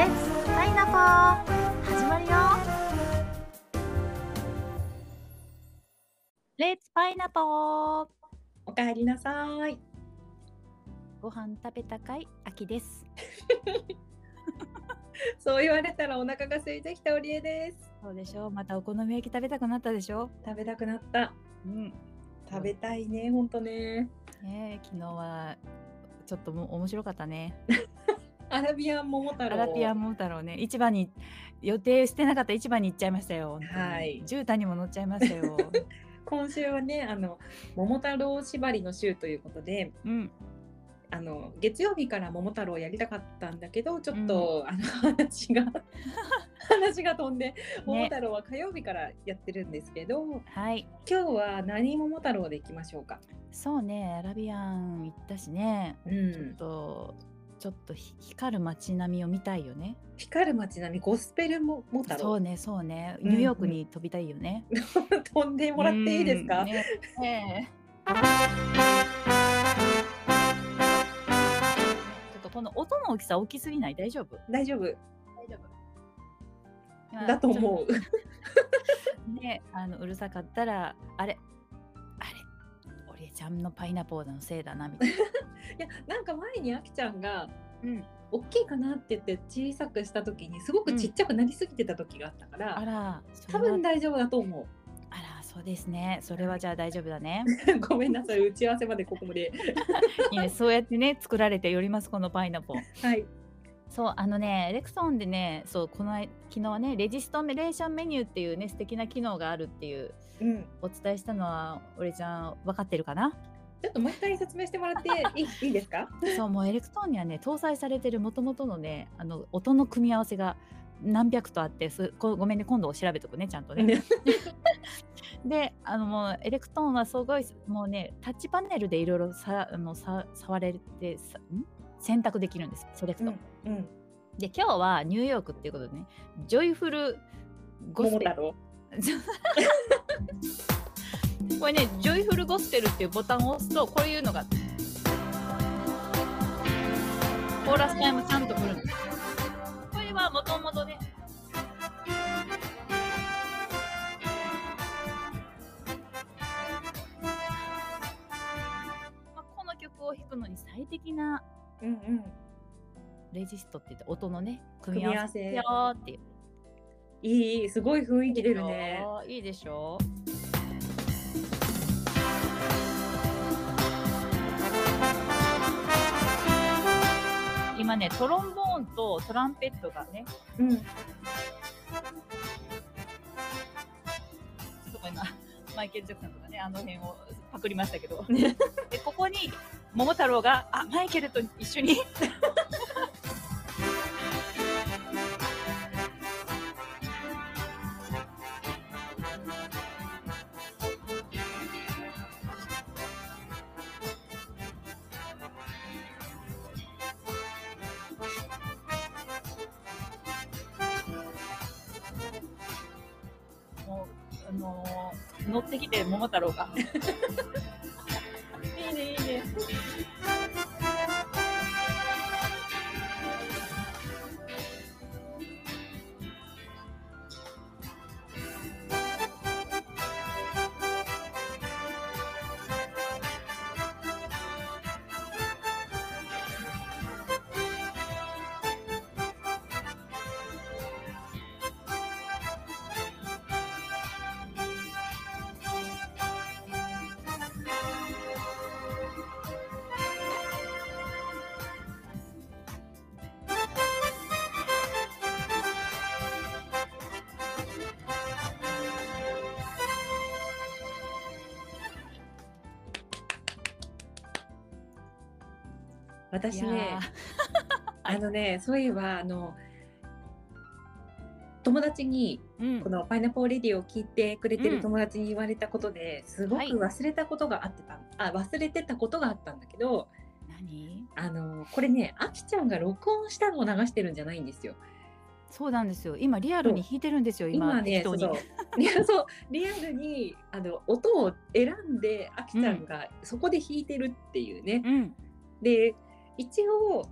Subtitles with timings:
[0.00, 2.30] レッツパイナポー始まるよ
[6.56, 8.06] レッツパイナポー
[8.64, 9.76] おかえりなさい。
[11.20, 12.26] ご飯食べたかい？
[12.46, 13.04] 秋です
[15.38, 17.92] そう言われたらお腹が空いてきたおりえです。
[18.02, 18.46] そうでしょ？
[18.46, 20.30] うまたお好み焼き食べたくなったでしょ？
[20.46, 21.34] 食べたくなった。
[21.66, 21.92] うん
[22.48, 24.08] 食べたいね、ほんとね。
[24.42, 25.58] ねえ昨日は
[26.24, 27.54] ちょっとも面白かったね
[28.50, 29.54] アラビアン桃太郎。
[29.62, 30.56] アラピア桃太郎ね。
[30.58, 31.10] 市場に
[31.62, 33.60] 予定してなかった市場に行っちゃいましたよ。
[33.72, 34.22] はい。
[34.26, 35.56] 絨毯にも乗っちゃいましたよ。
[36.26, 37.38] 今週はね、あの
[37.76, 40.30] 桃太郎縛りの週ということで、うん。
[41.12, 45.64] あの月曜日から桃太郎やりたかったんだけど、ちょっと、あの話が
[46.78, 47.52] 話が飛んで、
[47.84, 50.86] 桃太郎は火曜日からやってるんですけど、はい。
[51.08, 53.18] 今日は何桃太郎でいきましょうか？
[53.50, 55.96] そうねアラビアン行ったしね。
[56.06, 56.54] うちょっん。
[56.56, 57.14] と
[57.60, 59.94] ちょっとひ光る街並みを見たいよね。
[60.16, 62.18] 光る街並みゴスペル桃太郎？
[62.20, 63.18] そうねそうね。
[63.22, 64.64] うんニューヨークに飛びたいよね、
[65.34, 66.60] 飛んでもらっていいですか？
[66.60, 66.84] うんね
[67.20, 67.70] ね
[68.08, 68.12] え。
[72.32, 73.94] ちょっとこの音の大きさ大きすぎない？
[73.94, 74.38] 大丈夫？
[74.50, 74.80] 大丈夫。
[74.80, 74.94] 大
[75.46, 75.56] 丈
[77.12, 77.26] 夫。
[77.26, 77.86] だと思う。
[79.38, 81.38] ねあのうるさかったらあれ
[82.18, 82.30] あれ？
[83.12, 85.14] おりえちゃんのパイナポーのせいだなみたいな、
[85.78, 87.48] いやなんか前にあきちゃんが
[87.82, 94.66] うん、大きいかなって言って小さくした時にすごくちっちゃくなりすぎてた時があったから、あらそれ多は分大丈夫だと思
[95.10, 97.44] あらそうですねそれはじゃあ大丈夫だね
[97.76, 97.80] う。
[97.88, 99.50] ごめんなさい打ち合わせまでここまで。
[100.30, 103.24] いいねそうやってね作られておりますこのパイナポーはい。
[103.88, 110.64] そうあのねエレクソンでねそうこの間昨日はねレジストレーションメニューっていうね素敵な機能があるっていううん。
[110.82, 113.32] お伝えしたのは俺ちゃん分かってるかな？
[113.82, 115.46] ちょっともう一回説明してもらっていい？
[115.66, 115.72] いい？
[115.72, 116.08] ですか？
[116.36, 120.56] そうもうエレクトーンにはね搭載されてるもともとのねあの音の組み合わせが
[121.02, 124.02] 何百とあってすこごめんね今度調べとくねちゃんとね。
[125.44, 131.64] であのもうエレクトーンはすごいもうねタッチパネルでいろいろさあのさ触れてさん？
[131.98, 133.30] 選択できるんですセレクト。
[133.64, 133.72] うん。
[133.72, 133.88] うん。
[134.38, 136.06] で今日はニューヨークっていうことでね
[136.46, 137.18] ジョイフル
[137.92, 138.52] ゴスペル。
[141.60, 144.46] これねジョイフルゴスペルっていうボタンを押すとこういうのが
[147.66, 148.88] コーラスタイムちゃんと来るんです
[149.92, 150.98] これはもともとね
[159.54, 161.42] この曲を弾くのに最適な
[161.82, 162.24] うんうん。
[163.32, 165.62] レジストって言って音のね組み合わせよ
[165.94, 166.18] っていう
[167.22, 169.04] いいいいすごい雰囲気出るね。
[169.28, 169.98] いいでしょ
[177.90, 180.24] 今ねトロンボーンとトランペットがね
[180.60, 180.76] うん。
[180.76, 180.80] ちょ
[184.90, 185.24] っとごめんな。
[185.74, 187.16] マイケル・ジャクソンとかねあの辺を
[187.50, 188.24] パクりましたけど。
[188.28, 189.52] でここに
[189.92, 191.96] 桃太郎があマイケルと一緒に
[214.50, 214.84] あの
[215.48, 216.68] 乗ってきて桃太郎が。
[266.30, 266.98] 私ね。
[268.02, 269.54] あのねそういえばあの
[271.62, 272.80] 友達にーうん。
[272.82, 280.08] このパイナポーレディを聞いてくれてる友達に言われたことですごくはい忘れたことがあってた、あ忘れてたことがあったんだけど
[280.48, 281.06] 何？
[281.16, 284.74] あのこれねあきちゃんが録音したのを流してるんじゃないんですよ。
[285.50, 286.16] そうなんですよ。
[286.16, 288.32] 今リアルに弾いてるんですよ今今ねそうそう。
[289.50, 294.82] リアルにあの音を選んであきちゃんがそこで弾いてるっていうね。
[294.84, 295.14] うん。
[295.60, 295.94] で
[296.36, 297.08] 一応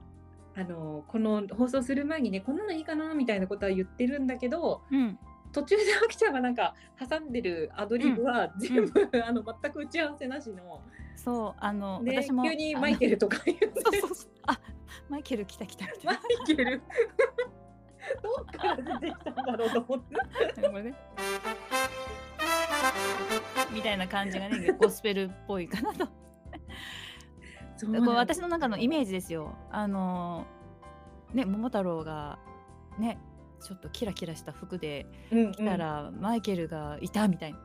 [0.55, 5.19] あのこの放送する前にねこんなのいいかなみたいなことは言ってるんだけどうん。
[5.53, 10.83] 途中であきちゃんがなんか挟んでるアドリブは全部、あの全く打ち合わせなしの、
[11.17, 13.73] そうあの、ね、私も急にマイケルとか言って。
[14.47, 14.61] あ
[15.09, 16.19] マイケル来た来たみたマい
[16.53, 16.83] イケル。
[18.23, 20.83] どっから出てきたんだろうと思って。
[20.83, 20.95] ね。
[23.73, 26.09] みたいな感じがねゴスペルっぽいかなと
[27.87, 29.57] こう私の中のイメージですよ。
[29.71, 30.47] あの
[31.33, 32.39] ね桃太郎が
[32.99, 33.19] ね
[33.61, 37.59] ちょっとキラキラした服でうん来たら、マイケルがいたみたいな。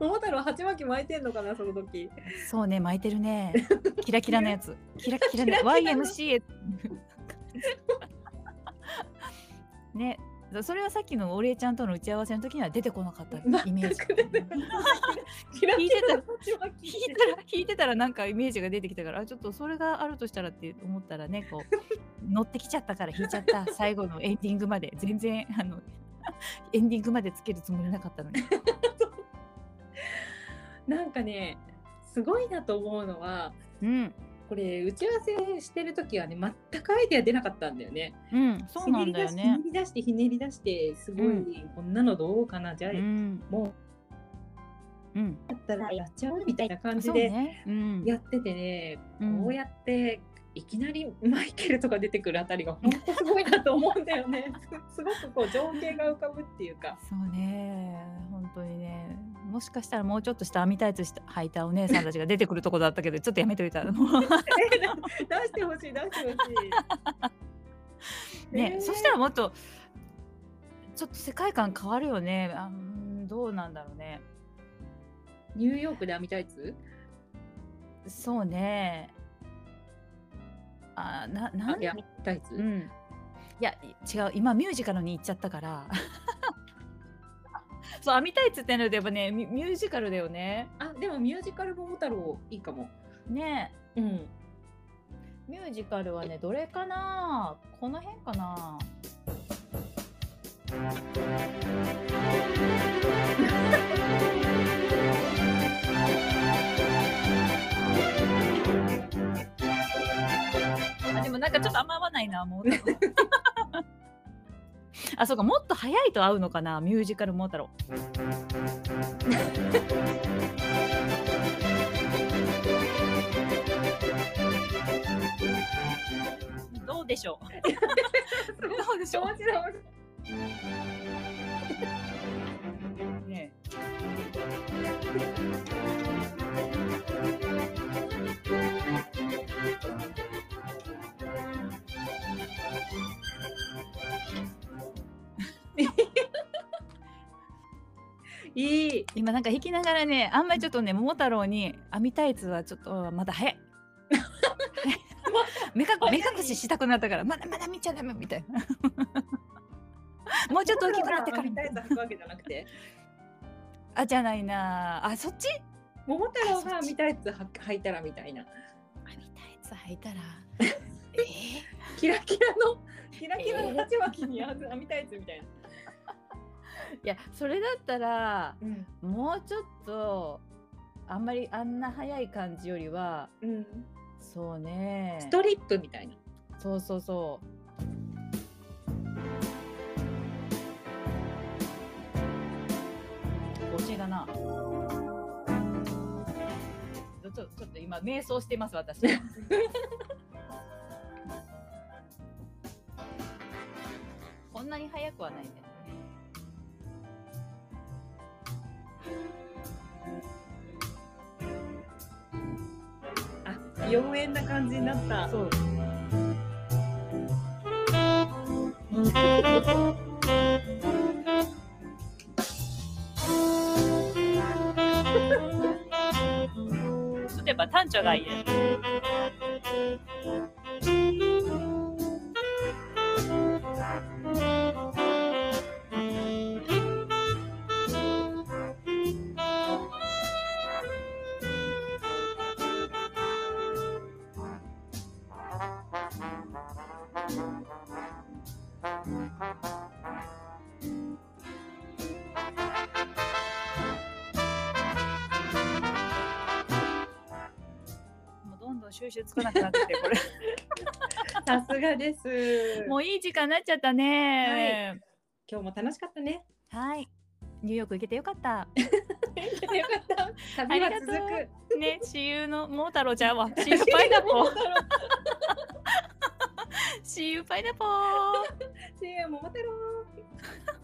[0.00, 2.10] うん、桃太郎鉢巻き巻いてんのかなその時。
[2.48, 3.52] そうね巻いてるね。
[4.04, 4.76] キラキラのやつ。
[4.98, 6.42] キラキラのキラキラの YMCA
[9.94, 10.18] ね
[10.62, 13.94] それはさっきのお礼ちゃんとの打ち合わせの時には出てこなかったイメージ。
[13.94, 14.68] 全く出てこない
[15.58, 21.66] キラキラの鉢巻き弾いたら弾いてたらなんかイメージが出てきたからあちょっとそれがあるとしたらって思ったらねこう
[22.28, 23.64] 乗ってきちゃったから弾いちゃった。
[23.72, 24.92] 最後のエンディングまで。
[24.96, 25.78] 全然あの
[26.72, 28.42] エンディングまでつけるつもりなかったのに。
[30.88, 31.56] なんかね
[32.12, 34.12] すごいなと思うのはうん
[34.50, 35.20] これ打ち合わ
[35.54, 38.12] せしてる時はね全くアイデア出なかったんだよね。
[38.32, 39.42] うんそうなんだよね。
[39.42, 42.74] ひねり出してひねり出してすごい、うんこんなのどうかな。
[42.74, 43.40] じゃあ、うん。
[43.48, 43.72] も
[45.14, 45.38] うん。
[45.48, 47.62] うだったらやっちゃうみたいな感じでね。
[47.64, 48.04] うん。
[48.04, 49.42] やっててね、うん。
[49.44, 50.20] こうやって
[50.56, 54.52] いきなりマイケルとか出てくるあたりが本当すごいなと思うんだよね。
[54.90, 56.98] すすごくこう情景が浮かぶっていうか。
[57.08, 58.04] そうね。
[58.32, 59.16] 本当にね
[59.50, 64.36] もしかしたらもうちょっとした網タイツした履いたお姉さんたちが出てくるとこだったけどちょっとやめといたもうえ出
[65.46, 66.56] してほしい出してほしい。
[68.56, 69.52] ね、えーそしたらもっと
[70.96, 72.52] ちょっと世界観変わるよね。
[72.54, 74.20] あうんどうなんだろうね。
[75.56, 76.74] ニューヨークで編みタイツ？
[78.06, 79.12] そうね。
[80.96, 81.80] あななん？
[82.24, 82.54] タイツ？
[82.54, 82.90] うん。
[83.60, 83.72] いや
[84.14, 84.32] 違う。
[84.34, 85.86] 今ミュージカルに行っちゃったから
[88.00, 90.68] そう編みタイツってのでやっぱねミミュージカルだよね。
[90.78, 92.88] あでもミュージカル桃太郎いいかも。
[93.28, 93.72] ね。
[93.96, 94.26] うん。
[95.48, 97.56] ミュージカルはねどれかな？
[97.80, 98.78] この辺かな？
[111.16, 112.64] あでもなんかちょっとあんま合わないなもう
[115.20, 117.68] あそうかもっと早いと合うのかなミュージカルモータロ
[126.86, 127.44] どうでしょう。
[128.60, 129.24] どうでしょう
[149.00, 149.06] いい。
[149.14, 153.56] 今なんか弾きながらねあんまりちょっとね桃太郎に編みタイツはちょっとまだ早い
[155.74, 158.60] 目か目隠ししたくなったからまだまだ見ちゃダメみたいな
[160.50, 162.66] もうちょっと大きくなってから編みタイツ履くわけじゃなくて。
[163.92, 165.48] あじゃないなあそっち
[166.06, 168.44] 桃太郎が編みタイツ履履いたらみたいな。
[169.04, 170.20] 編みタイツ履いたら
[170.60, 170.66] え
[171.98, 172.78] キラキラの
[173.10, 175.59] キラキラの鉢巻きに編みタイツみたいな。
[177.02, 178.86] ーいやそれだったらうん。
[179.02, 180.40] もうちょっと
[181.08, 183.66] あんまりあんな早い感じよりはうん。
[184.20, 186.12] そうねストリップみたいな。
[186.58, 187.46] そうそうそう
[193.78, 199.00] 推しだなちょちょっと今瞑想してます私
[204.52, 205.50] こんなに早くはないね
[213.90, 215.28] 妖艶な感じになった。
[215.28, 215.50] そう
[227.28, 228.44] ちょっとやっぱ単調がいいね。
[230.24, 230.49] も
[259.00, 260.16] 収集つかなくなってきてこれ。
[261.46, 262.84] さすがです。
[262.86, 265.00] もういい時間になっちゃったね。
[265.50, 266.44] 今日も楽しかったね。
[266.68, 267.08] はい。
[267.62, 268.50] ニューヨーク行けてよかった。
[268.50, 268.66] よか
[270.00, 270.30] った。
[270.56, 271.76] 旅は続ありがく。
[271.78, 274.54] ね、私有の桃太郎ちゃんは、 私有パイナポー。
[277.02, 277.88] 私有パイナポー。
[279.00, 279.72] See you, 桃太郎。